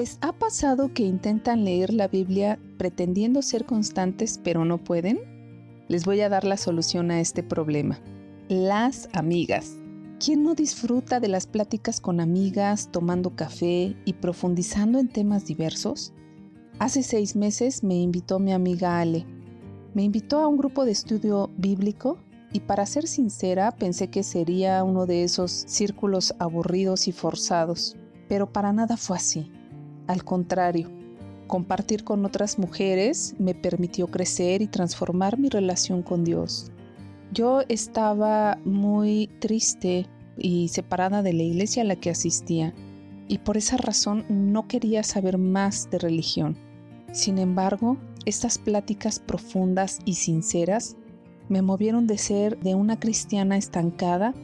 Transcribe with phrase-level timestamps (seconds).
[0.00, 5.20] ¿Les ha pasado que intentan leer la Biblia pretendiendo ser constantes pero no pueden?
[5.88, 8.00] Les voy a dar la solución a este problema.
[8.48, 9.76] Las amigas.
[10.18, 16.14] ¿Quién no disfruta de las pláticas con amigas, tomando café y profundizando en temas diversos?
[16.78, 19.26] Hace seis meses me invitó mi amiga Ale.
[19.92, 22.16] Me invitó a un grupo de estudio bíblico
[22.54, 27.98] y para ser sincera pensé que sería uno de esos círculos aburridos y forzados,
[28.30, 29.52] pero para nada fue así.
[30.06, 30.90] Al contrario,
[31.46, 36.70] compartir con otras mujeres me permitió crecer y transformar mi relación con Dios.
[37.32, 42.74] Yo estaba muy triste y separada de la iglesia a la que asistía
[43.28, 46.56] y por esa razón no quería saber más de religión.
[47.12, 50.96] Sin embargo, estas pláticas profundas y sinceras
[51.48, 54.34] me movieron de ser de una cristiana estancada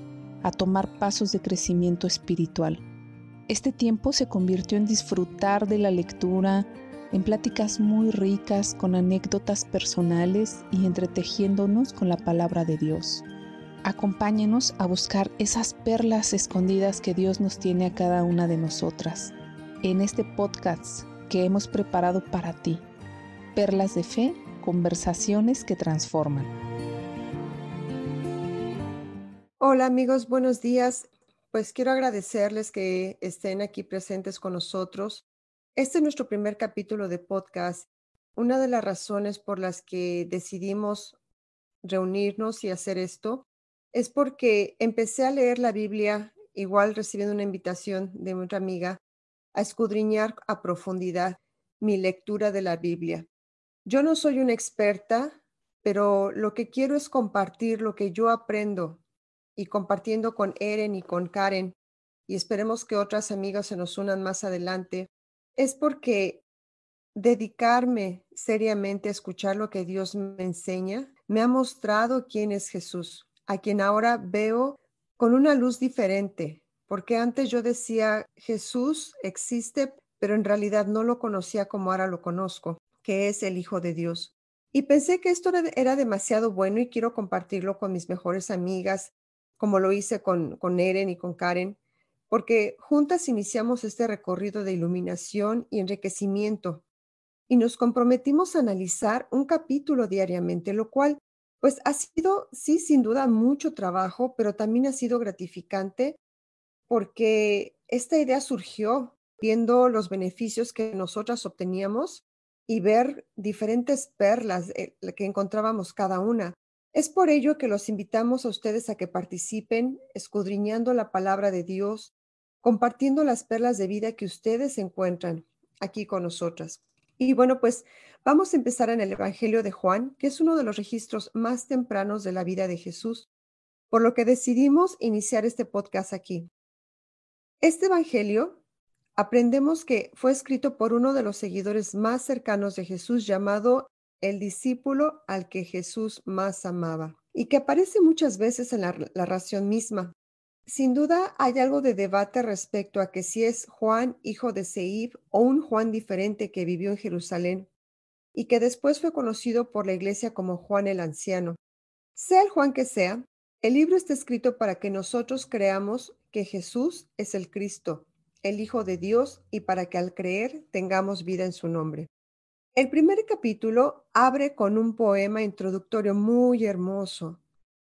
[0.43, 2.81] a tomar pasos de crecimiento espiritual.
[3.49, 6.67] Este tiempo se convirtió en disfrutar de la lectura,
[7.13, 13.23] en pláticas muy ricas con anécdotas personales y entretejiéndonos con la palabra de Dios.
[13.85, 19.33] Acompáñenos a buscar esas perlas escondidas que Dios nos tiene a cada una de nosotras
[19.85, 22.81] en este podcast que hemos preparado para ti.
[23.55, 26.47] Perlas de fe, conversaciones que transforman.
[29.59, 31.09] Hola amigos, buenos días.
[31.57, 35.25] Pues quiero agradecerles que estén aquí presentes con nosotros.
[35.75, 37.89] Este es nuestro primer capítulo de podcast.
[38.35, 41.17] Una de las razones por las que decidimos
[41.83, 43.47] reunirnos y hacer esto
[43.95, 48.99] es porque empecé a leer la Biblia, igual recibiendo una invitación de otra amiga,
[49.55, 51.39] a escudriñar a profundidad
[51.81, 53.25] mi lectura de la Biblia.
[53.87, 55.43] Yo no soy una experta,
[55.81, 59.01] pero lo que quiero es compartir lo que yo aprendo
[59.57, 61.73] y compartiendo con Eren y con Karen,
[62.29, 65.07] y esperemos que otras amigas se nos unan más adelante,
[65.57, 66.43] es porque
[67.15, 73.27] dedicarme seriamente a escuchar lo que Dios me enseña me ha mostrado quién es Jesús,
[73.47, 74.77] a quien ahora veo
[75.17, 81.19] con una luz diferente, porque antes yo decía, Jesús existe, pero en realidad no lo
[81.19, 84.37] conocía como ahora lo conozco, que es el Hijo de Dios.
[84.73, 89.13] Y pensé que esto era, demasiado bueno y quiero compartirlo con mis mejores amigas,
[89.57, 91.77] como lo hice con, con Eren y con Karen,
[92.29, 96.83] porque juntas iniciamos este recorrido de iluminación y enriquecimiento
[97.49, 101.19] y nos comprometimos a analizar un capítulo diariamente, lo cual
[101.61, 106.17] pues ha sido, sí, sin duda, mucho trabajo, pero también ha sido gratificante
[106.89, 112.25] porque esta idea surgió viendo los beneficios que nosotras obteníamos
[112.67, 116.55] y ver diferentes perlas eh, que encontrábamos cada una.
[116.97, 121.63] Es por ello que los invitamos a ustedes a que participen escudriñando la palabra de
[121.63, 122.15] Dios,
[122.63, 125.45] compartiendo las perlas de vida que ustedes encuentran
[125.79, 126.81] aquí con nosotras.
[127.19, 127.85] Y bueno, pues
[128.25, 131.69] vamos a empezar en el Evangelio de Juan, que es uno de los registros más
[131.69, 133.29] tempranos de la vida de Jesús,
[133.91, 136.49] por lo que decidimos iniciar este podcast aquí.
[137.61, 138.65] Este Evangelio
[139.17, 143.87] aprendemos que fue escrito por uno de los seguidores más cercanos de Jesús llamado
[144.21, 148.93] el discípulo al que Jesús más amaba y que aparece muchas veces en la,
[149.27, 150.13] ración misma.
[150.67, 155.19] Sin duda hay algo de debate respecto a que si es Juan, hijo de Seib,
[155.31, 157.69] o un Juan diferente que vivió en Jerusalén
[158.35, 161.55] y que después fue conocido por la iglesia como Juan el Anciano.
[162.15, 163.25] Sea el Juan que sea,
[163.63, 168.05] el libro está escrito para que nosotros creamos que Jesús es el Cristo,
[168.43, 172.07] el Hijo de Dios, y para que al creer tengamos vida en su nombre.
[172.77, 177.41] El primer capítulo abre con un poema introductorio muy hermoso,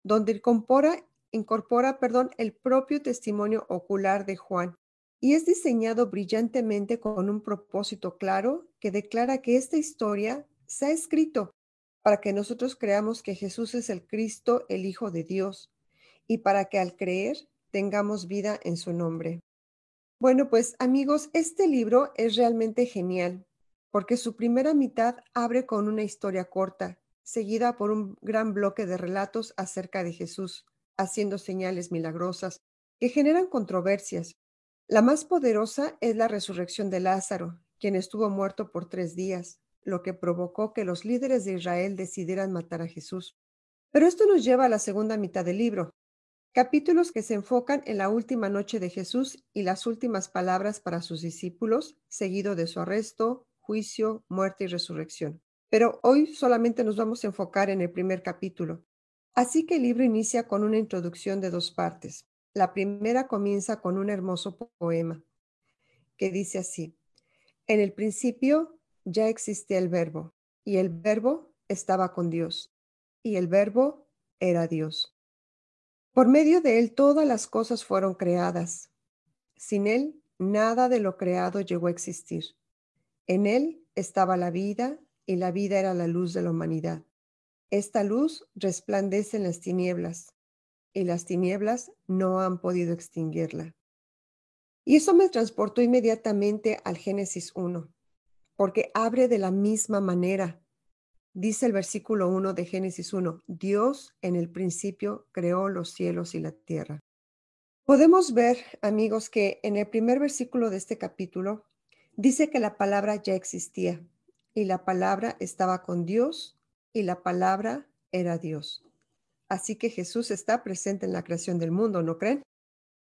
[0.03, 4.75] donde incorpora, incorpora perdón, el propio testimonio ocular de Juan
[5.19, 10.91] y es diseñado brillantemente con un propósito claro que declara que esta historia se ha
[10.91, 11.49] escrito
[12.03, 15.71] para que nosotros creamos que Jesús es el Cristo, el Hijo de Dios,
[16.27, 17.37] y para que al creer
[17.71, 19.39] tengamos vida en su nombre.
[20.19, 23.47] Bueno, pues amigos, este libro es realmente genial
[23.95, 28.97] porque su primera mitad abre con una historia corta, seguida por un gran bloque de
[28.97, 30.65] relatos acerca de Jesús,
[30.97, 32.59] haciendo señales milagrosas
[32.99, 34.35] que generan controversias.
[34.89, 40.03] La más poderosa es la resurrección de Lázaro, quien estuvo muerto por tres días, lo
[40.03, 43.37] que provocó que los líderes de Israel decidieran matar a Jesús.
[43.91, 45.91] Pero esto nos lleva a la segunda mitad del libro,
[46.51, 51.01] capítulos que se enfocan en la última noche de Jesús y las últimas palabras para
[51.01, 55.41] sus discípulos, seguido de su arresto, juicio, muerte y resurrección.
[55.69, 58.85] Pero hoy solamente nos vamos a enfocar en el primer capítulo.
[59.33, 62.27] Así que el libro inicia con una introducción de dos partes.
[62.53, 65.23] La primera comienza con un hermoso poema
[66.15, 66.95] que dice así.
[67.67, 70.33] En el principio ya existía el verbo,
[70.63, 72.71] y el verbo estaba con Dios,
[73.23, 74.07] y el verbo
[74.39, 75.15] era Dios.
[76.13, 78.91] Por medio de él todas las cosas fueron creadas.
[79.57, 82.55] Sin él nada de lo creado llegó a existir.
[83.27, 87.03] En él estaba la vida, y la vida era la luz de la humanidad.
[87.71, 90.35] Esta luz resplandece en las tinieblas,
[90.93, 93.75] y las tinieblas no han podido extinguirla.
[94.85, 97.91] Y eso me transportó inmediatamente al Génesis 1,
[98.55, 100.61] porque abre de la misma manera.
[101.33, 106.39] Dice el versículo 1 de Génesis 1, Dios en el principio creó los cielos y
[106.39, 106.99] la tierra.
[107.83, 111.65] Podemos ver, amigos, que en el primer versículo de este capítulo
[112.17, 114.01] dice que la palabra ya existía
[114.53, 116.57] y la palabra estaba con Dios
[116.93, 118.83] y la palabra era Dios.
[119.49, 122.41] Así que Jesús está presente en la creación del mundo, ¿no creen?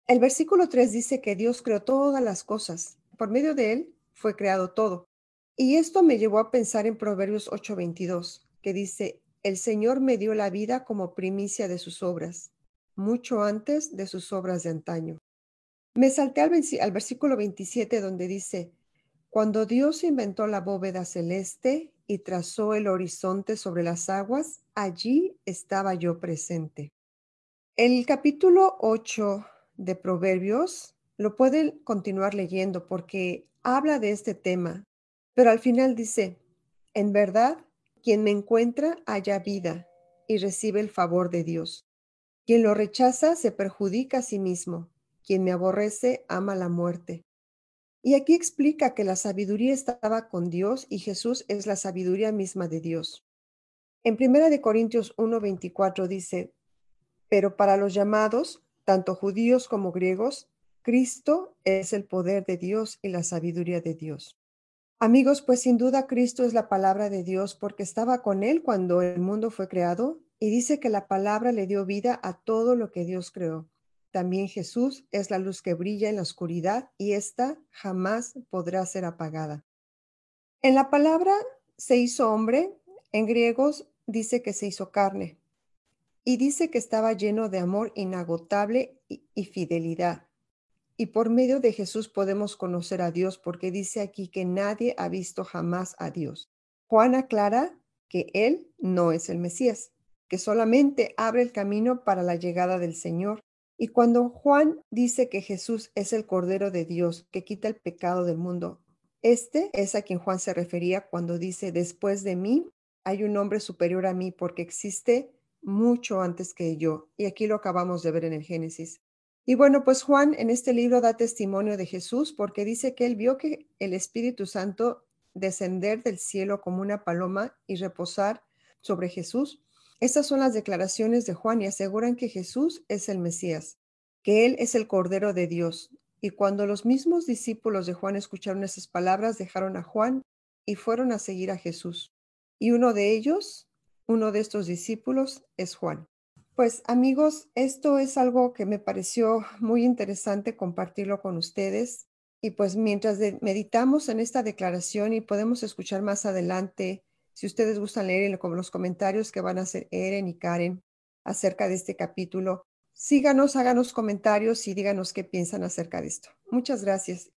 [0.07, 2.97] El versículo 3 dice que Dios creó todas las cosas.
[3.17, 5.07] Por medio de él fue creado todo.
[5.57, 10.33] Y esto me llevó a pensar en Proverbios 8:22, que dice, el Señor me dio
[10.35, 12.51] la vida como primicia de sus obras,
[12.95, 15.17] mucho antes de sus obras de antaño.
[15.95, 16.51] Me salté al,
[16.81, 18.71] al versículo 27 donde dice,
[19.35, 25.93] cuando Dios inventó la bóveda celeste y trazó el horizonte sobre las aguas, allí estaba
[25.93, 26.93] yo presente.
[27.75, 29.45] El capítulo 8
[29.75, 34.85] de Proverbios lo pueden continuar leyendo porque habla de este tema,
[35.33, 36.39] pero al final dice,
[36.93, 37.57] en verdad,
[38.01, 39.85] quien me encuentra haya vida
[40.29, 41.83] y recibe el favor de Dios.
[42.45, 44.87] Quien lo rechaza se perjudica a sí mismo.
[45.25, 47.25] Quien me aborrece ama la muerte.
[48.05, 52.67] Y aquí explica que la sabiduría estaba con Dios y Jesús es la sabiduría misma
[52.67, 53.25] de Dios.
[54.03, 56.53] En 1 Corintios 1:24 dice,
[57.29, 60.51] pero para los llamados, tanto judíos como griegos,
[60.83, 64.37] Cristo es el poder de Dios y la sabiduría de Dios.
[64.99, 69.01] Amigos, pues sin duda Cristo es la palabra de Dios porque estaba con Él cuando
[69.01, 72.91] el mundo fue creado y dice que la palabra le dio vida a todo lo
[72.91, 73.67] que Dios creó.
[74.15, 79.03] También Jesús es la luz que brilla en la oscuridad y ésta jamás podrá ser
[79.03, 79.65] apagada.
[80.61, 81.33] En la palabra
[81.75, 82.73] se hizo hombre,
[83.11, 85.37] en griegos dice que se hizo carne
[86.23, 90.29] y dice que estaba lleno de amor inagotable y, fidelidad.
[90.95, 95.09] Y por medio de Jesús podemos conocer a Dios porque dice aquí que nadie ha
[95.09, 96.49] visto jamás a Dios.
[96.87, 97.77] Juan aclara
[98.07, 99.91] que Él no es el Mesías,
[100.29, 103.44] que solamente abre el camino para la llegada del Señor
[103.77, 108.23] y cuando Juan dice que Jesús es el Cordero de Dios que quita el pecado
[108.23, 108.81] del mundo,
[109.21, 112.69] este es a quien Juan se refería cuando dice, después de mí
[113.03, 115.31] hay un hombre superior a mí porque existe
[115.61, 117.09] mucho antes que yo.
[117.17, 119.01] Y aquí lo acabamos de ver en el Génesis.
[119.45, 123.15] Y bueno, pues Juan en este libro da testimonio de Jesús porque dice que él
[123.15, 128.43] vio que el Espíritu Santo descender del cielo como una paloma y reposar
[128.81, 129.64] sobre Jesús.
[130.01, 133.77] Estas son las declaraciones de Juan y aseguran que Jesús es el Mesías,
[134.23, 135.89] que Él es el Cordero de Dios.
[136.19, 140.21] Y cuando los mismos discípulos de Juan escucharon esas palabras, dejaron a Juan
[140.65, 142.13] y fueron a seguir a Jesús.
[142.59, 143.69] Y uno de ellos,
[144.07, 146.07] uno de estos discípulos, es Juan.
[146.55, 152.07] Pues amigos, esto es algo que me pareció muy interesante compartirlo con ustedes.
[152.41, 157.04] Y pues mientras meditamos en esta declaración y podemos escuchar más adelante
[157.35, 160.81] si ustedes gustan leer los comentarios que van a hacer Eren y Karen
[161.25, 162.63] acerca de este capítulo,
[162.93, 166.29] síganos, háganos comentarios y díganos qué piensan acerca de esto.
[166.49, 167.29] Muchas gracias.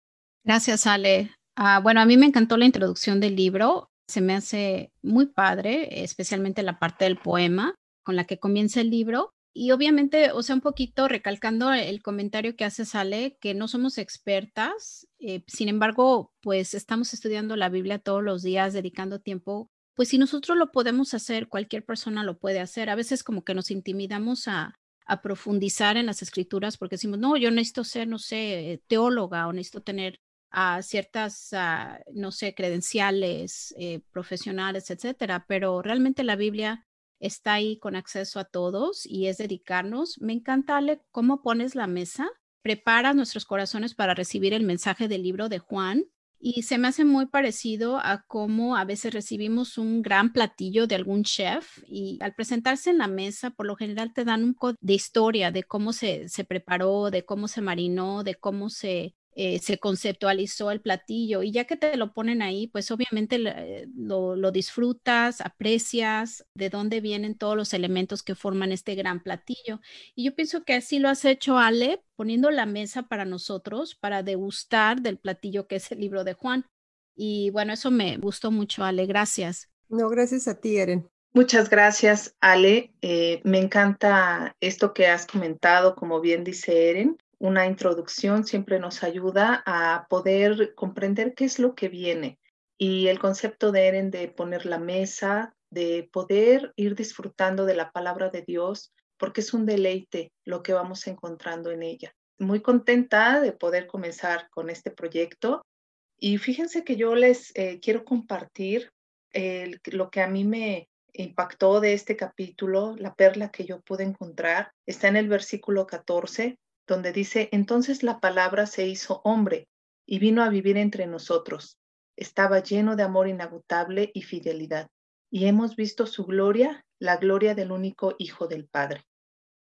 [0.43, 1.31] Gracias, Ale.
[1.55, 3.89] Ah, bueno, a mí me encantó la introducción del libro.
[4.07, 7.73] Se me hace muy padre, especialmente la parte del poema
[8.03, 9.31] con la que comienza el libro.
[9.51, 13.97] Y obviamente, o sea, un poquito recalcando el comentario que hace Sale, que no somos
[13.97, 20.09] expertas, eh, sin embargo, pues estamos estudiando la Biblia todos los días, dedicando tiempo pues
[20.09, 22.91] si nosotros lo podemos hacer, cualquier persona lo puede hacer.
[22.91, 24.79] A veces como que nos intimidamos a,
[25.23, 29.81] profundizar en las escrituras porque decimos, no, yo necesito ser, no sé, teóloga o necesito
[29.81, 30.19] tener
[30.51, 36.85] ah, ciertas, ah, no sé, credenciales eh, profesionales, etcétera, pero realmente la Biblia
[37.21, 40.19] está ahí con acceso a todos y es dedicarnos.
[40.19, 42.29] Me encanta, Ale, cómo pones la mesa,
[42.61, 46.03] preparas nuestros corazones para recibir el mensaje del libro de Juan
[46.39, 50.95] y se me hace muy parecido a cómo a veces recibimos un gran platillo de
[50.95, 54.77] algún chef y al presentarse en la mesa, por lo general te dan un código
[54.81, 59.59] de historia de cómo se, se preparó, de cómo se marinó, de cómo se eh,
[59.59, 64.35] se conceptualizó el platillo y ya que te lo ponen ahí, pues obviamente eh, lo,
[64.35, 69.79] lo, disfrutas, aprecias de dónde vienen todos los elementos que forman este gran platillo.
[70.15, 74.23] Y yo pienso que así lo has hecho, Ale, poniendo la mesa para nosotros, para
[74.23, 76.65] degustar del platillo que es el libro de Juan.
[77.15, 79.05] Y bueno, eso me gustó mucho, Ale.
[79.05, 79.69] Gracias.
[79.87, 81.07] No, gracias a ti, Eren.
[81.33, 82.91] Muchas gracias, Ale.
[83.03, 87.17] Eh, me encanta esto que has comentado, como bien dice Eren.
[87.39, 92.39] Una introducción siempre nos ayuda a poder comprender qué es lo que viene.
[92.77, 97.91] Y el concepto de Eren de poner la mesa, de poder ir disfrutando de la
[97.91, 102.13] palabra de Dios, porque es un deleite lo que vamos encontrando en ella.
[102.39, 105.63] Muy contenta de poder comenzar con este proyecto.
[106.19, 108.91] Y fíjense que yo les eh, quiero compartir
[109.91, 114.71] lo que a mí me impactó de este capítulo, la perla que yo pude encontrar,
[114.85, 119.67] está en el versículo 14, donde dice, entonces la palabra se hizo hombre
[120.05, 121.77] y vino a vivir entre nosotros.
[122.15, 124.87] Estaba lleno de amor inagotable y fidelidad
[125.29, 129.03] y hemos visto su gloria, la gloria del único Hijo del Padre.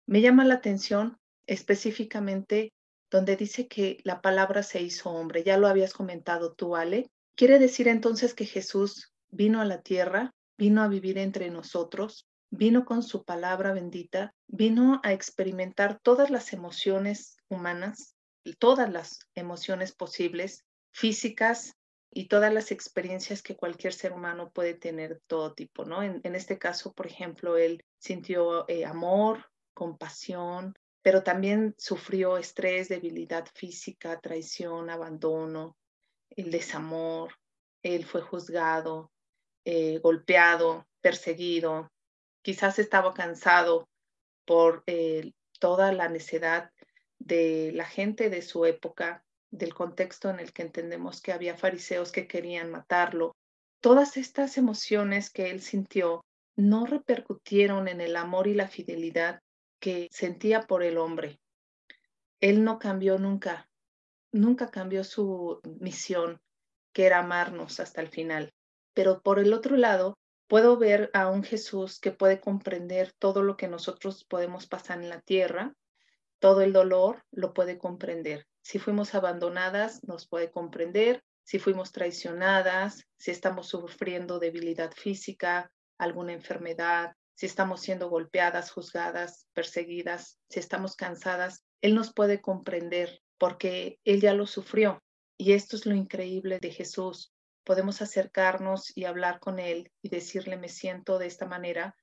[0.06, 1.16] Me llama la atención
[1.46, 2.72] específicamente
[3.10, 5.42] donde dice que la palabra se hizo hombre.
[5.44, 7.10] Ya lo habías comentado tú, Ale.
[7.36, 12.26] Quiere decir entonces que Jesús vino a la tierra, vino a vivir entre nosotros,
[12.56, 18.14] vino con su palabra bendita, vino a experimentar todas las emociones humanas,
[18.58, 21.76] todas las emociones posibles, físicas,
[22.14, 26.02] y todas las experiencias que cualquier ser humano puede tener todo tipo, ¿no?
[26.02, 29.44] En, este caso, por ejemplo, él sintió eh, amor,
[29.74, 35.76] compasión, pero también sufrió estrés, debilidad física, traición, abandono,
[36.30, 37.34] el desamor,
[37.82, 39.10] él fue juzgado,
[39.64, 41.90] eh, golpeado, perseguido,
[42.44, 43.88] quizás estaba cansado
[44.44, 46.70] por eh, toda la necedad
[47.18, 52.12] de la gente de su época del contexto en el que entendemos que había fariseos
[52.12, 53.34] que querían matarlo,
[53.80, 56.22] todas estas emociones que él sintió
[56.54, 59.40] no repercutieron en el amor y la fidelidad
[59.80, 61.40] que sentía por el hombre.
[62.40, 63.68] Él no cambió nunca,
[64.32, 66.40] nunca cambió su misión,
[66.92, 68.52] que era amarnos hasta el final.
[68.92, 73.56] Pero por el otro lado, puedo ver a un Jesús que puede comprender todo lo
[73.56, 75.74] que nosotros podemos pasar en la tierra,
[76.38, 78.46] todo el dolor lo puede comprender.
[78.62, 81.22] Si fuimos abandonadas, nos puede comprender.
[81.42, 89.48] Si fuimos traicionadas, si estamos sufriendo debilidad física, alguna enfermedad, si estamos siendo golpeadas, juzgadas,
[89.52, 95.02] perseguidas, si estamos cansadas, Él nos puede comprender porque Él ya lo sufrió.
[95.36, 97.33] Y esto es lo increíble de Jesús.
[97.64, 101.96] Podemos acercarnos y hablar con Él y decirle, me siento de esta manera,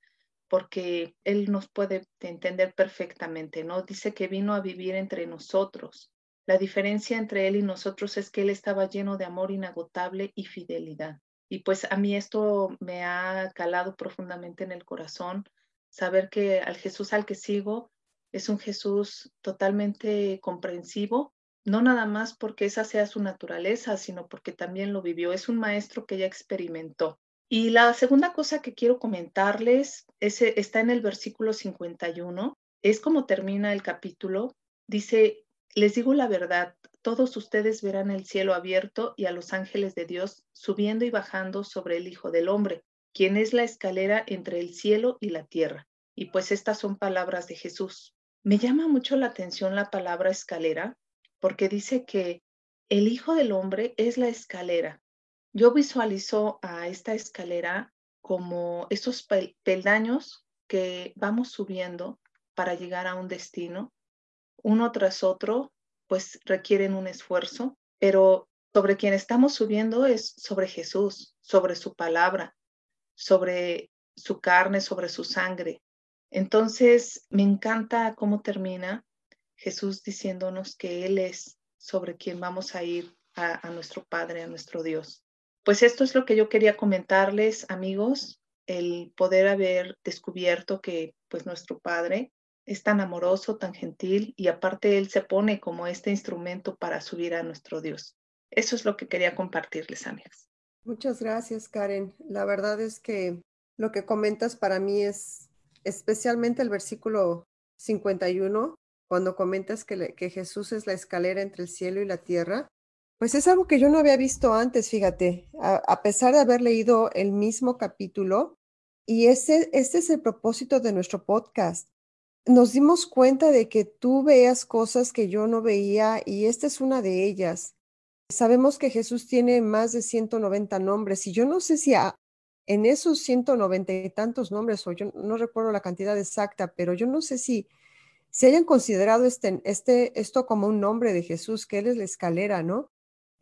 [0.48, 3.84] porque Él nos puede entender perfectamente, ¿no?
[3.84, 6.12] Dice que vino a vivir entre nosotros.
[6.48, 10.46] La diferencia entre él y nosotros es que él estaba lleno de amor inagotable y
[10.46, 11.20] fidelidad.
[11.48, 15.46] Y pues a mí esto me ha calado profundamente en el corazón,
[15.90, 17.92] saber que al Jesús al que sigo
[18.32, 21.34] es un Jesús totalmente comprensivo,
[21.66, 25.34] no nada más porque esa sea su naturaleza, sino porque también lo vivió.
[25.34, 27.20] Es un maestro que ya experimentó.
[27.50, 33.26] Y la segunda cosa que quiero comentarles es, está en el versículo 51, es como
[33.26, 34.56] termina el capítulo.
[34.88, 39.96] Dice, les digo la verdad, todos ustedes verán el cielo abierto y a los ángeles
[39.96, 44.60] de Dios subiendo y bajando sobre el Hijo del Hombre, quien es la escalera entre
[44.60, 45.88] el cielo y la tierra.
[46.16, 48.16] Y pues estas son palabras de Jesús.
[48.44, 50.98] Me llama mucho la atención la palabra escalera
[51.42, 52.42] porque dice que
[52.88, 55.02] el Hijo del Hombre es la escalera.
[55.52, 59.28] Yo visualizo a esta escalera como esos
[59.64, 62.22] peldaños que vamos subiendo
[62.54, 63.92] para llegar a un destino
[64.64, 65.74] uno tras otro,
[66.08, 72.56] pues requieren un esfuerzo, pero sobre quien estamos subiendo es sobre Jesús, sobre su palabra,
[73.16, 75.82] sobre su carne, sobre su sangre.
[76.30, 79.04] Entonces, me encanta cómo termina
[79.62, 84.82] Jesús diciéndonos que Él es sobre quien vamos a ir a, nuestro Padre, a nuestro
[84.82, 85.24] Dios.
[85.64, 91.46] Pues esto es lo que yo quería comentarles, amigos, el poder haber descubierto que pues
[91.46, 92.32] nuestro Padre
[92.66, 97.36] es tan amoroso, tan gentil y aparte Él se pone como este instrumento para subir
[97.36, 98.16] a nuestro Dios.
[98.50, 100.50] Eso es lo que quería compartirles, amigas.
[100.84, 102.16] Muchas gracias, Karen.
[102.28, 103.40] La verdad es que
[103.78, 105.50] lo que comentas para mí es
[105.84, 108.76] especialmente el versículo 51,
[109.12, 112.70] cuando comentas que, Jesús es la escalera entre el cielo y la tierra.
[113.20, 117.12] Pues es algo que yo no había visto antes, fíjate, a, pesar de haber leído
[117.12, 118.56] el mismo capítulo.
[119.06, 121.90] Y ese, este es el propósito de nuestro podcast,
[122.46, 126.80] nos dimos cuenta de que tú veías cosas que yo no veía y esta es
[126.80, 127.76] una de ellas.
[128.32, 131.96] Sabemos que Jesús tiene más de 190 nombres y yo no sé si
[132.66, 137.08] en esos 190 y tantos nombres, o yo no recuerdo la cantidad exacta, pero yo
[137.08, 137.68] no sé si
[138.32, 142.06] se hayan considerado este, este, esto como un nombre de Jesús, que Él es la
[142.06, 142.90] escalera, ¿no?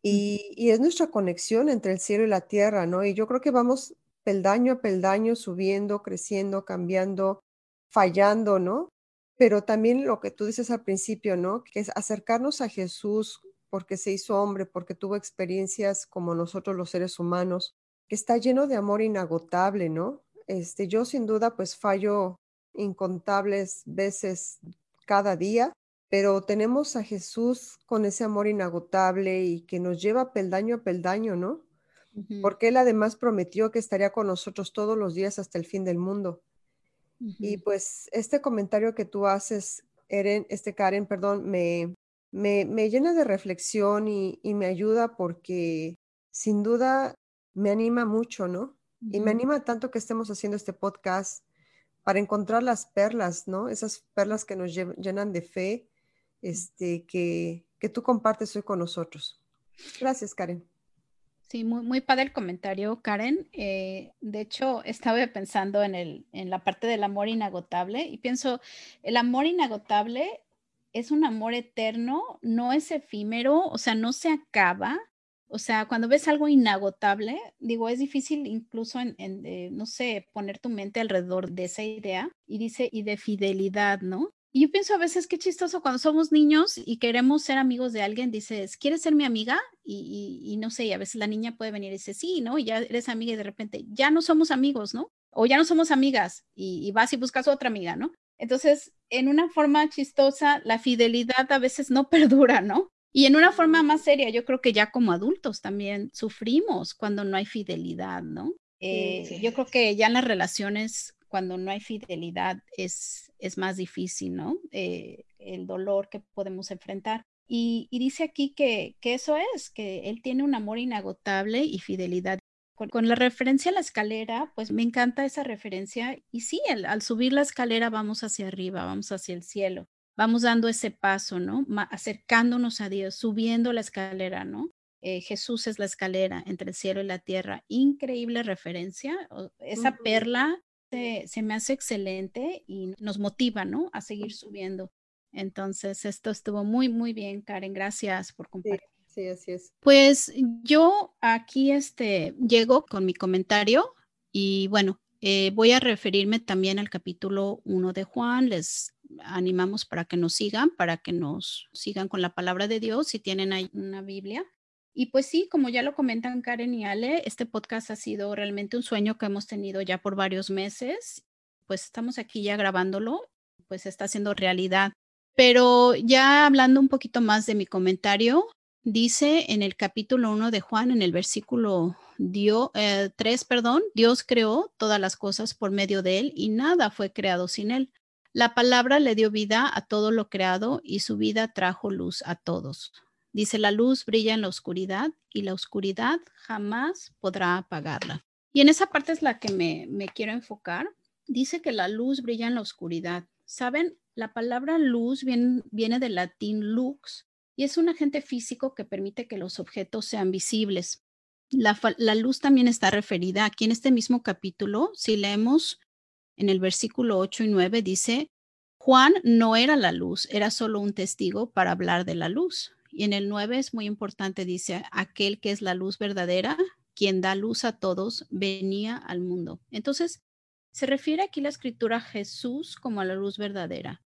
[0.02, 3.04] y, y, es nuestra conexión entre el cielo y la tierra, ¿no?
[3.04, 7.42] Y yo creo que vamos peldaño a peldaño subiendo, creciendo, cambiando,
[7.90, 8.90] fallando, ¿no?
[9.38, 11.64] Pero también lo que tú dices al principio, ¿no?
[11.64, 16.90] Que es acercarnos a Jesús porque se hizo hombre, porque tuvo experiencias como nosotros los
[16.90, 17.76] seres humanos,
[18.08, 20.22] que está lleno de amor inagotable, ¿no?
[20.48, 22.40] Este, yo sin duda pues fallo
[22.74, 24.60] incontables veces
[25.06, 25.74] cada día,
[26.10, 31.36] pero tenemos a Jesús con ese amor inagotable y que nos lleva peldaño a peldaño,
[31.36, 31.62] ¿no?
[32.42, 35.98] Porque Él además prometió que estaría con nosotros todos los días hasta el fin del
[35.98, 36.42] mundo.
[37.20, 41.96] Y pues este comentario que tú haces, Eren, este Karen, perdón, me,
[42.32, 45.96] me, me llena de reflexión y, y, me ayuda porque
[46.32, 47.16] sin duda
[47.54, 48.78] me anima mucho, ¿no?
[49.12, 51.44] Y me anima tanto que estemos haciendo este podcast
[52.10, 53.70] para encontrar las perlas, ¿no?
[53.70, 55.88] Esas perlas que nos llenan de fe,
[56.42, 59.40] este, que, que tú compartes hoy con nosotros.
[60.00, 60.68] Gracias, Karen.
[61.52, 63.48] Sí, muy, muy padre el comentario, Karen.
[63.54, 68.60] Eh, de hecho, estaba pensando en, el, en la parte del amor inagotable y pienso,
[69.04, 70.42] el amor inagotable
[70.94, 74.98] es un amor eterno, no es efímero, o sea, no se acaba.
[75.50, 80.60] O sea, cuando ves algo inagotable, digo, es difícil incluso en, en no sé, poner
[80.60, 84.30] tu mente alrededor de esa idea y dice, y de fidelidad, ¿no?
[84.52, 88.02] Y yo pienso a veces qué chistoso cuando somos niños y queremos ser amigos de
[88.02, 89.60] alguien, dices, ¿quieres ser mi amiga?
[89.84, 92.58] Y, y, no sé, y a veces la niña puede venir y dice, sí, ¿no?
[92.58, 95.12] Y ya eres amiga y de repente ya no somos amigos, ¿no?
[95.32, 98.12] O ya no somos amigas y, y vas y buscas otra amiga, ¿no?
[98.40, 102.92] Entonces, en una forma chistosa, la fidelidad a veces no perdura, ¿no?
[103.12, 107.24] Y en una forma más seria, yo creo que ya como adultos también sufrimos cuando
[107.24, 108.54] no hay fidelidad, ¿no?
[108.80, 113.78] Eh, yo creo que ya en las relaciones, cuando no hay fidelidad, es, es más
[113.78, 114.58] difícil, ¿no?
[114.72, 117.24] Eh, el dolor que podemos enfrentar.
[117.48, 121.80] Y, y dice aquí que, que, eso es, que él tiene un amor inagotable y
[121.80, 122.40] fidelidad.
[122.76, 126.18] Con, la referencia a la escalera, pues me encanta esa referencia.
[126.32, 130.68] Y sí, al subir la escalera vamos hacia arriba, vamos hacia el cielo vamos dando
[130.68, 131.66] ese paso, ¿no?
[131.92, 134.70] acercándonos a Dios, subiendo la escalera, ¿no?
[135.02, 137.64] Eh, Jesús es la escalera entre el cielo y la tierra.
[137.70, 139.18] Increíble referencia.
[139.60, 143.90] Esa perla se, me hace excelente y nos motiva, ¿no?
[143.94, 144.92] A seguir subiendo.
[145.32, 147.72] Entonces, esto estuvo muy, muy bien, Karen.
[147.72, 148.82] Gracias por compartir.
[149.08, 149.72] Sí, así es.
[149.80, 153.96] Pues yo aquí este, llego con mi comentario
[154.34, 158.50] y bueno, eh, voy a referirme también al capítulo 1 de Juan.
[158.50, 163.08] Les animamos para que nos sigan, para que nos sigan con la palabra de Dios
[163.08, 164.46] si tienen ahí una Biblia.
[164.94, 168.76] Y pues sí, como ya lo comentan Karen y Ale, este podcast ha sido realmente
[168.76, 171.26] un sueño que hemos tenido ya por varios meses.
[171.68, 173.22] Pues estamos aquí ya grabándolo,
[173.68, 174.94] pues está haciendo realidad.
[175.36, 178.48] Pero ya hablando un poquito más de mi comentario,
[178.84, 184.24] dice en el capítulo 1 de Juan, en el versículo Dios, 3, eh, perdón, Dios
[184.24, 187.92] creó todas las cosas por medio de él y nada fue creado sin él.
[188.34, 192.36] La palabra le dio vida a todo lo creado y su vida trajo luz a
[192.36, 192.94] todos.
[193.32, 198.26] Dice, la luz brilla en la oscuridad y la oscuridad jamás podrá apagarla.
[198.54, 200.90] Y en esa parte es la que me, quiero enfocar.
[201.28, 203.26] Dice que la luz brilla en la oscuridad.
[203.46, 203.98] ¿Saben?
[204.16, 209.28] La palabra luz viene, viene del latín lux y es un agente físico que permite
[209.28, 211.04] que los objetos sean visibles.
[211.52, 214.92] La, la, luz también está referida aquí en este mismo capítulo.
[214.94, 215.80] Si leemos
[216.40, 218.32] en el versículo 8 y 9 dice,
[218.78, 222.72] Juan no era la luz, era solo un testigo para hablar de la luz.
[222.92, 226.58] Y en el 9 es muy importante, dice, aquel que es la luz verdadera,
[226.96, 229.60] quien da luz a todos, venía al mundo.
[229.70, 230.24] Entonces,
[230.72, 234.02] se refiere aquí la escritura a Jesús como a la luz verdadera.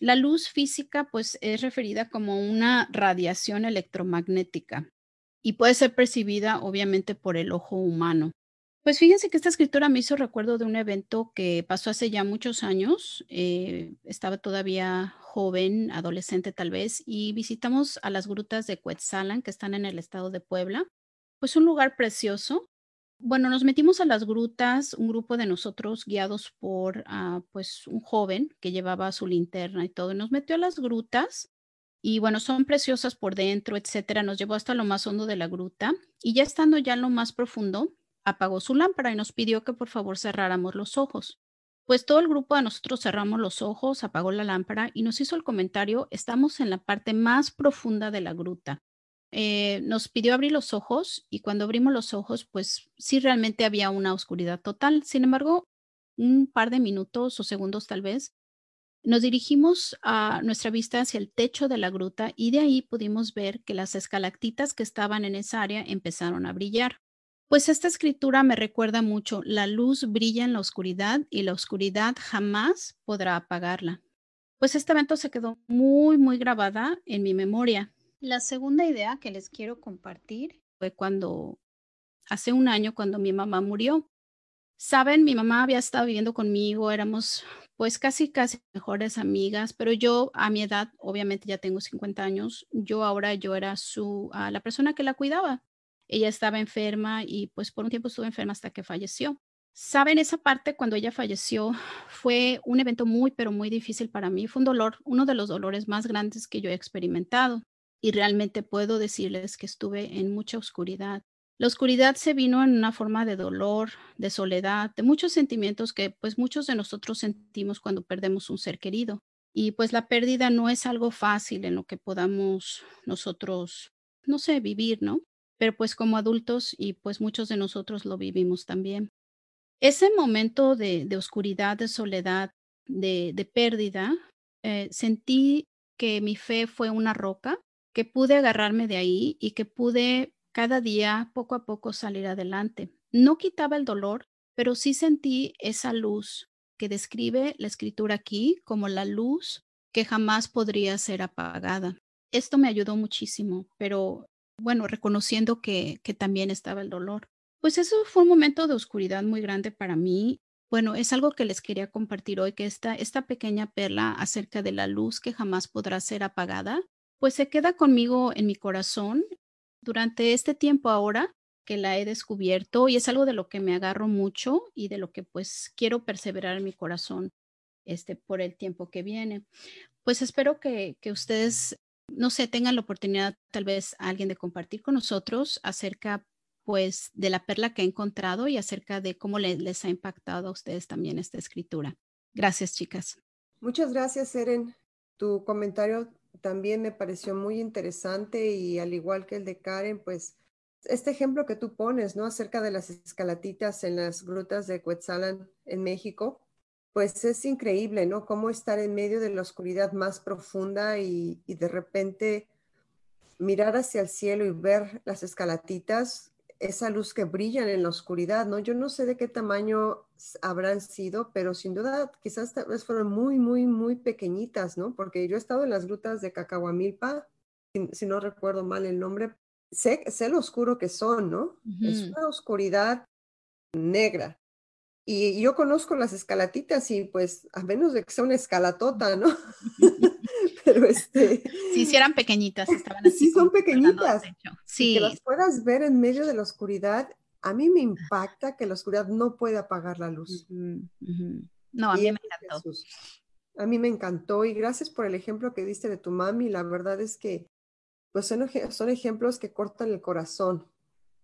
[0.00, 4.88] La luz física, pues, es referida como una radiación electromagnética
[5.42, 8.32] y puede ser percibida, obviamente, por el ojo humano.
[8.88, 12.24] Pues fíjense que esta escritura me hizo recuerdo de un evento que pasó hace ya
[12.24, 13.22] muchos años.
[13.28, 19.50] Eh, estaba todavía joven, adolescente tal vez, y visitamos a las grutas de Cuetzalan, que
[19.50, 20.86] están en el estado de Puebla.
[21.38, 22.70] Pues un lugar precioso.
[23.18, 28.00] Bueno, nos metimos a las grutas, un grupo de nosotros guiados por ah, pues un
[28.00, 31.50] joven que llevaba su linterna y todo, y nos metió a las grutas.
[32.00, 34.22] Y bueno, son preciosas por dentro, etcétera.
[34.22, 35.92] Nos llevó hasta lo más hondo de la gruta.
[36.22, 37.92] Y ya estando ya en lo más profundo,
[38.28, 41.38] apagó su lámpara y nos pidió que por favor cerráramos los ojos.
[41.86, 45.36] Pues todo el grupo de nosotros cerramos los ojos, apagó la lámpara y nos hizo
[45.36, 48.82] el comentario, estamos en la parte más profunda de la gruta.
[49.32, 53.90] Eh, nos pidió abrir los ojos y cuando abrimos los ojos, pues sí realmente había
[53.90, 55.02] una oscuridad total.
[55.04, 55.68] Sin embargo,
[56.16, 58.34] un par de minutos o segundos tal vez,
[59.04, 63.34] Nos dirigimos a nuestra vista hacia el techo de la gruta y de ahí pudimos
[63.34, 67.00] ver que las escalactitas que estaban en esa área empezaron a brillar.
[67.48, 72.14] Pues esta escritura me recuerda mucho, la luz brilla en la oscuridad y la oscuridad
[72.20, 74.02] jamás podrá apagarla.
[74.58, 77.94] Pues este evento se quedó muy, muy grabada en mi memoria.
[78.20, 81.58] La segunda idea que les quiero compartir fue cuando,
[82.28, 84.10] hace un año, cuando mi mamá murió.
[84.76, 87.44] Saben, mi mamá había estado viviendo conmigo, éramos
[87.76, 92.66] pues casi, casi mejores amigas, pero yo a mi edad, obviamente ya tengo 50 años,
[92.72, 95.62] yo ahora yo era su, a la persona que la cuidaba.
[96.08, 99.40] Ella estaba enferma y pues por un tiempo estuvo enferma hasta que falleció.
[99.72, 101.72] Saben, esa parte cuando ella falleció
[102.08, 104.48] fue un evento muy, pero muy difícil para mí.
[104.48, 107.62] Fue un dolor, uno de los dolores más grandes que yo he experimentado.
[108.00, 111.22] Y realmente puedo decirles que estuve en mucha oscuridad.
[111.58, 116.10] La oscuridad se vino en una forma de dolor, de soledad, de muchos sentimientos que
[116.10, 119.20] pues muchos de nosotros sentimos cuando perdemos un ser querido.
[119.52, 123.92] Y pues la pérdida no es algo fácil en lo que podamos nosotros,
[124.24, 125.20] no sé, vivir, ¿no?
[125.58, 129.10] Pero pues como adultos y pues muchos de nosotros lo vivimos también.
[129.80, 132.50] Ese momento de, oscuridad, de soledad,
[132.86, 134.14] de, pérdida,
[134.64, 135.64] eh, sentí
[135.98, 137.60] que mi fe fue una roca,
[137.94, 142.90] que pude agarrarme de ahí y que pude cada día poco a poco salir adelante.
[143.12, 148.88] No quitaba el dolor, pero sí sentí esa luz que describe la escritura aquí como
[148.88, 151.98] la luz que jamás podría ser apagada.
[152.32, 154.26] Esto me ayudó muchísimo, pero
[154.60, 157.28] bueno, reconociendo que, que también estaba el dolor.
[157.60, 160.40] Pues eso fue un momento de oscuridad muy grande para mí.
[160.70, 164.72] Bueno, es algo que les quería compartir hoy, que esta, esta pequeña perla acerca de
[164.72, 166.80] la luz que jamás podrá ser apagada,
[167.18, 169.24] pues se queda conmigo en mi corazón
[169.82, 171.32] durante este tiempo ahora
[171.68, 174.98] que la he descubierto y es algo de lo que me agarro mucho y de
[174.98, 177.30] lo que pues quiero perseverar en mi corazón
[177.84, 179.44] este, por el tiempo que viene.
[180.02, 181.76] Pues espero que, que ustedes,
[182.08, 186.24] no sé, tengan la oportunidad tal vez alguien de compartir con nosotros acerca
[186.64, 190.50] pues de la perla que he encontrado y acerca de cómo les ha impactado a
[190.50, 191.96] ustedes también esta escritura.
[192.34, 193.18] Gracias, chicas.
[193.60, 194.74] Muchas gracias, Eren.
[195.16, 200.36] Tu comentario también me pareció muy interesante y al igual que el de Karen, pues
[200.84, 202.24] este ejemplo que tú pones, ¿no?
[202.24, 206.40] Acerca de las escalatitas en las grutas de Cuetzalan en México,
[206.98, 208.26] pues es increíble, ¿no?
[208.26, 212.48] Cómo estar en medio de la oscuridad más profunda y, y de repente
[213.38, 218.46] mirar hacia el cielo y ver las escalatitas esa luz que brilla en la oscuridad,
[218.46, 218.58] ¿no?
[218.58, 220.06] Yo no sé de qué tamaño
[220.42, 222.52] habrán sido, pero sin duda quizás
[222.84, 224.96] fueron muy, muy, muy pequeñitas, ¿no?
[224.96, 227.28] Porque yo he estado en las grutas de Cacahuamilpa,
[227.92, 229.36] si, no recuerdo mal el nombre,
[229.70, 231.60] sé, sé lo oscuro que son, ¿no?
[231.80, 233.06] Es una oscuridad
[233.72, 234.37] negra.
[235.10, 239.34] Y yo conozco las escalatitas y pues a menos de que sea una escalatota, ¿no?
[240.66, 241.42] pero este...
[241.72, 243.16] Si hicieran pequeñitas, estaban así.
[243.16, 244.22] Sí, son pequeñitas.
[244.66, 244.92] Sí.
[244.92, 247.08] que las puedas ver en medio de la oscuridad,
[247.40, 250.46] a mí me impacta que la oscuridad no puede apagar la luz.
[250.50, 252.70] No, a mí me encantó.
[253.56, 256.50] A mí me encantó y gracias por el ejemplo que diste de tu mami.
[256.50, 257.48] La verdad es que
[258.12, 260.66] pues son, son ejemplos que cortan el corazón.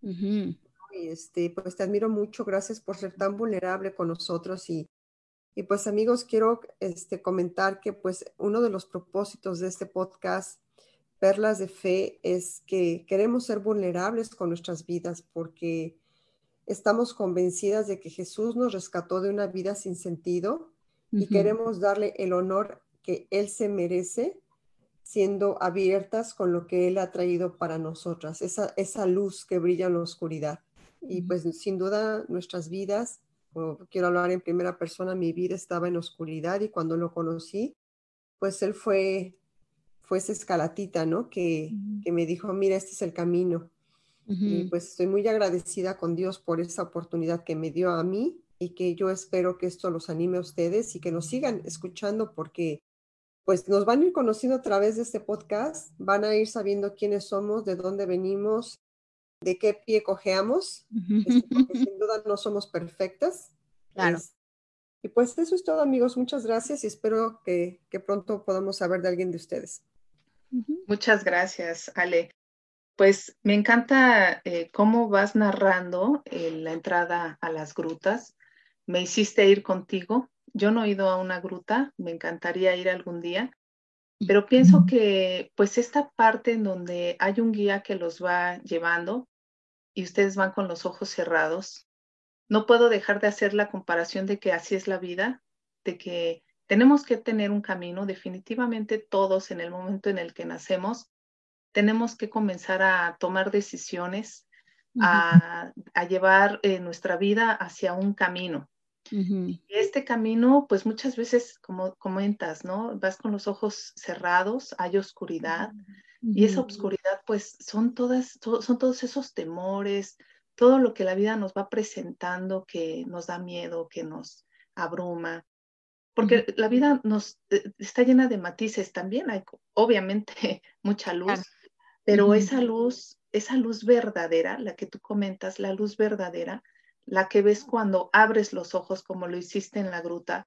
[0.01, 0.59] Y
[0.95, 2.45] este, pues te admiro mucho.
[2.45, 4.89] Gracias por ser tan vulnerable con nosotros y
[5.55, 10.61] y pues amigos, quiero este, comentar que pues uno de los propósitos de este podcast,
[11.21, 15.97] Perlas de Fe, es que queremos ser vulnerables con nuestras vidas porque
[16.67, 20.73] estamos convencidas de que Jesús nos rescató de una vida sin sentido
[21.13, 24.41] y queremos darle el honor que Él se merece
[25.05, 29.87] siendo abiertas con lo que Él ha traído para nosotras, esa, esa luz que brilla
[29.87, 30.64] en la oscuridad.
[31.09, 33.21] Y pues sin duda nuestras vidas
[33.91, 37.77] quiero hablar en primera persona, mi vida estaba en oscuridad y cuando lo conocí,
[38.39, 39.37] pues él fue,
[40.03, 41.31] fue esa escalatita, ¿no?
[41.31, 43.71] Que, que me dijo, mira, este es el camino.
[44.27, 48.41] Y pues estoy muy agradecida con Dios por esa oportunidad que me dio a mí
[48.59, 52.33] y que yo espero que esto los anime a ustedes y que nos sigan escuchando
[52.35, 52.83] porque
[53.45, 56.95] pues nos van a ir conociendo a través de este podcast, van a ir sabiendo
[56.95, 58.81] quiénes somos, de dónde venimos
[59.45, 60.87] de qué pie cojeamos,
[61.27, 63.51] este, porque sin duda no somos perfectas.
[63.95, 64.19] Claro.
[65.03, 66.17] y pues eso es todo, amigos.
[66.17, 69.85] Muchas gracias y espero que, pronto podamos saber de alguien de ustedes.
[70.89, 72.35] Muchas gracias, Ale.
[72.97, 78.37] Pues me encanta eh, cómo vas narrando eh, la entrada a las grutas.
[78.87, 80.31] Me hiciste ir contigo.
[80.53, 83.51] Yo no he ido a una gruta, me encantaría ir algún día,
[84.27, 89.29] pero pienso que pues esta parte en donde hay un guía que los va llevando,
[89.95, 91.89] y ustedes van con los ojos cerrados,
[92.49, 95.43] no puedo dejar de hacer la comparación de que así es la vida,
[95.85, 100.45] de que tenemos que tener un camino, definitivamente todos en el momento en el que
[100.45, 101.11] nacemos,
[101.73, 104.47] tenemos que comenzar a tomar decisiones,
[105.01, 105.73] a,
[106.09, 108.71] llevar eh, nuestra vida hacia un camino.
[109.17, 112.99] Y este camino, pues muchas veces, como comentas, ¿no?
[112.99, 115.73] Vas con los ojos cerrados, hay oscuridad,
[116.21, 120.17] y esa oscuridad, pues son todas, son todos esos temores,
[120.57, 125.45] todo lo que la vida nos va presentando que nos da miedo, que nos abruma.
[126.15, 131.41] Porque la vida nos eh, está llena de matices también, hay obviamente mucha luz,
[132.05, 136.63] pero esa luz, esa luz verdadera, la que tú comentas, la luz verdadera,
[137.07, 140.47] la que ves cuando abres los ojos como lo hiciste en la gruta,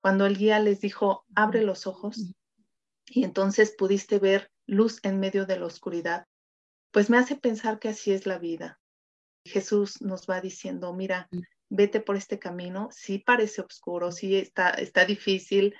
[0.00, 2.32] cuando el guía les dijo, abre los ojos,
[3.06, 6.26] y entonces pudiste ver luz en medio de la oscuridad,
[6.90, 8.78] pues me hace pensar que así es la vida.
[9.44, 11.28] Jesús nos va diciendo, mira,
[11.70, 15.74] vete por este camino, sí parece oscuro, sí está, está difícil,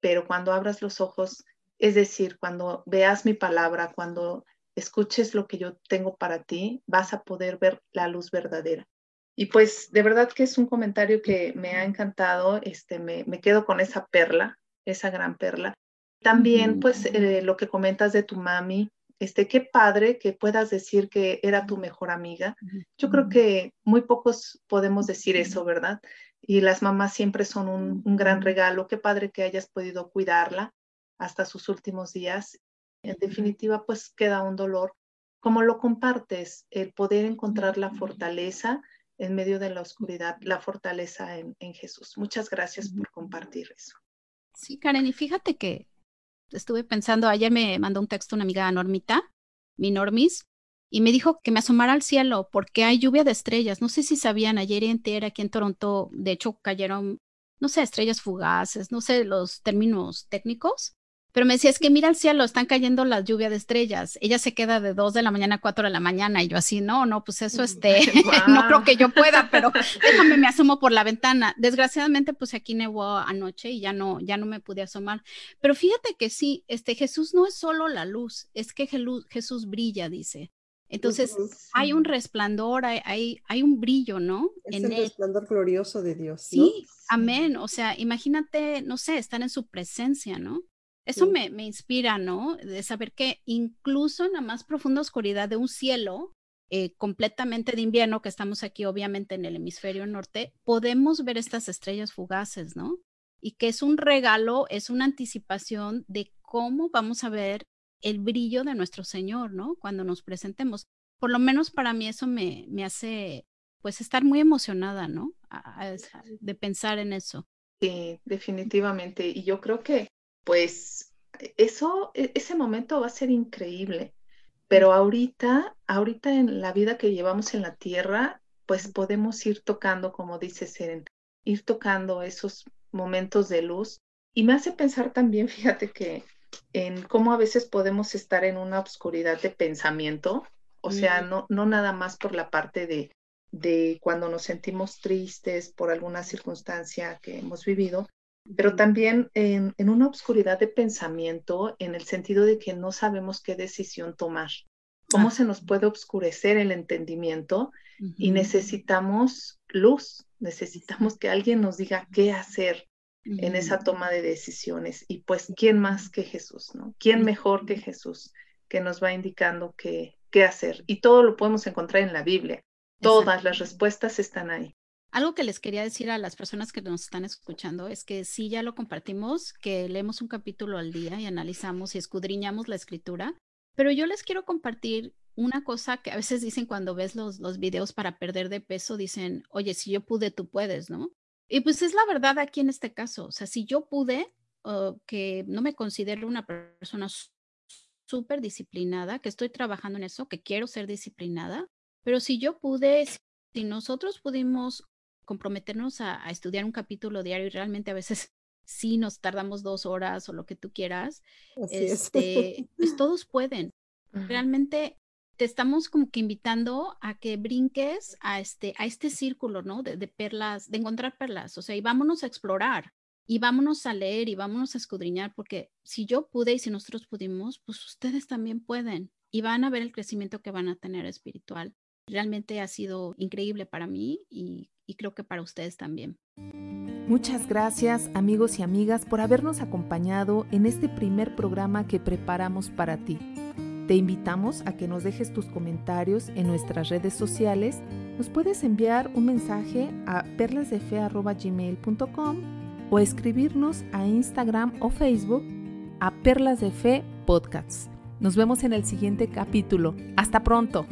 [0.00, 1.44] pero cuando abras los ojos,
[1.78, 7.12] es decir, cuando veas mi palabra, cuando escuches lo que yo tengo para ti, vas
[7.12, 8.86] a poder ver la luz verdadera.
[9.36, 13.40] Y pues de verdad que es un comentario que me ha encantado, este, me, me
[13.40, 15.74] quedo con esa perla, esa gran perla.
[16.22, 21.08] También pues eh, lo que comentas de tu mami, este, qué padre que puedas decir
[21.08, 22.56] que era tu mejor amiga.
[22.98, 26.00] Yo creo que muy pocos podemos decir eso, ¿verdad?
[26.40, 28.88] Y las mamás siempre son un, un gran regalo.
[28.88, 30.74] Qué padre que hayas podido cuidarla
[31.18, 32.58] hasta sus últimos días.
[33.04, 34.94] En definitiva, pues queda un dolor.
[35.40, 38.82] Como lo compartes, el poder encontrar la fortaleza
[39.18, 42.14] en medio de la oscuridad, la fortaleza en, Jesús.
[42.16, 43.96] Muchas gracias por compartir eso.
[44.54, 45.88] Sí, Karen, y fíjate que
[46.50, 49.22] estuve pensando, ayer me mandó un texto una amiga Normita,
[49.76, 50.44] mi Normis,
[50.90, 53.80] y me dijo que me asomara al cielo porque hay lluvia de estrellas.
[53.80, 57.18] No sé si sabían, ayer entera aquí en Toronto, de hecho cayeron,
[57.60, 60.94] no sé, estrellas fugaces, no sé los términos técnicos,
[61.32, 64.18] pero me decía, es que mira al cielo, están cayendo las lluvias de estrellas.
[64.20, 66.58] Ella se queda de 2 de la mañana a 4 de la mañana y yo
[66.58, 68.00] así, no, no, pues eso este,
[68.48, 71.54] no creo que yo pueda, pero déjame, me asomo por la ventana.
[71.56, 75.22] Desgraciadamente, pues aquí nevó anoche y ya no, ya no me pude asomar.
[75.60, 80.10] Pero fíjate que sí, este Jesús no es solo la luz, es que Jesús brilla,
[80.10, 80.52] dice.
[80.90, 81.34] Entonces,
[81.72, 84.50] hay un resplandor, hay, hay, un brillo, ¿no?
[84.64, 86.42] Es el resplandor glorioso de Dios.
[86.42, 87.56] Sí, amén.
[87.56, 90.60] O sea, imagínate, no sé, estar en su presencia, ¿no?
[91.04, 92.56] Eso me, me, inspira, ¿no?
[92.56, 96.32] De saber que incluso en la más profunda oscuridad de un cielo,
[96.70, 101.68] eh, completamente de invierno, que estamos aquí obviamente en el hemisferio norte, podemos ver estas
[101.68, 102.98] estrellas fugaces, ¿no?
[103.40, 107.64] Y que es un regalo, es una anticipación de cómo vamos a ver
[108.00, 109.74] el brillo de nuestro Señor, ¿no?
[109.80, 110.86] Cuando nos presentemos.
[111.18, 113.44] Por lo menos para mí eso me, me hace,
[113.80, 115.32] pues, estar muy emocionada, ¿no?
[116.40, 117.46] de pensar en eso.
[117.80, 119.28] Sí, definitivamente.
[119.28, 120.08] Y yo creo que
[120.44, 121.12] pues
[121.56, 124.14] eso, e, ese momento va a ser increíble.
[124.68, 130.12] Pero ahorita, ahorita en la vida que llevamos en la tierra, pues podemos ir tocando,
[130.12, 131.04] como dice Seren,
[131.44, 134.00] ir tocando esos momentos de luz.
[134.32, 136.24] Y me hace pensar también, fíjate que
[136.72, 140.46] en cómo a veces podemos estar en una oscuridad de pensamiento,
[140.80, 143.12] o sea, no, no nada más por la parte de,
[143.52, 148.08] de cuando nos sentimos tristes por alguna circunstancia que hemos vivido,
[148.56, 153.54] pero también en, una obscuridad de pensamiento en el sentido de que no sabemos qué
[153.54, 154.50] decisión tomar,
[155.10, 157.70] cómo se nos puede obscurecer el entendimiento
[158.16, 162.88] y necesitamos luz, necesitamos que alguien nos diga qué hacer
[163.24, 165.04] en esa toma de decisiones.
[165.06, 166.74] Y pues, ¿quién más que Jesús?
[166.74, 166.94] ¿no?
[166.98, 168.32] ¿Quién mejor que Jesús
[168.68, 170.82] que nos va indicando qué, qué hacer?
[170.86, 172.60] Y todo lo podemos encontrar en la Biblia.
[173.00, 174.74] Todas las respuestas están ahí.
[175.12, 178.48] Algo que les quería decir a las personas que nos están escuchando es que sí
[178.48, 183.38] ya lo compartimos, que leemos un capítulo al día y analizamos y escudriñamos la escritura,
[183.74, 187.58] pero yo les quiero compartir una cosa que a veces dicen cuando ves los, los
[187.58, 191.10] videos para perder de peso, dicen, oye, si yo pude, tú puedes, ¿no?
[191.46, 194.32] Y pues es la verdad aquí en este caso, o sea, si yo pude,
[195.06, 197.08] que no me considero una persona
[198.06, 201.66] súper disciplinada, que estoy trabajando en eso, que quiero ser disciplinada,
[202.02, 203.06] pero si yo pude,
[203.52, 204.84] si nosotros pudimos
[205.24, 208.32] comprometernos a, estudiar un capítulo diario y realmente a veces
[208.64, 211.22] sí nos tardamos dos horas o lo que tú quieras,
[211.70, 213.72] este, pues todos pueden.
[214.12, 214.98] Realmente
[215.36, 219.82] te estamos como que invitando a que brinques a este, a este círculo, ¿no?
[219.82, 222.92] De, de, perlas, de encontrar perlas, o sea, y vámonos a explorar,
[223.26, 227.06] y vámonos a leer, y vámonos a escudriñar, porque si yo pude y si nosotros
[227.06, 231.06] pudimos, pues ustedes también pueden, y van a ver el crecimiento que van a tener
[231.06, 231.74] espiritual.
[232.06, 236.18] Realmente ha sido increíble para mí y y creo que para ustedes también.
[237.08, 242.98] Muchas gracias amigos y amigas por habernos acompañado en este primer programa que preparamos para
[242.98, 243.18] ti.
[243.88, 247.82] Te invitamos a que nos dejes tus comentarios en nuestras redes sociales.
[248.16, 252.36] Nos puedes enviar un mensaje a perlasdefe.gmail.com
[252.90, 255.42] o escribirnos a Instagram o Facebook
[256.00, 257.90] a Perlas de Fe Podcasts.
[258.20, 259.96] Nos vemos en el siguiente capítulo.
[260.16, 260.86] Hasta pronto.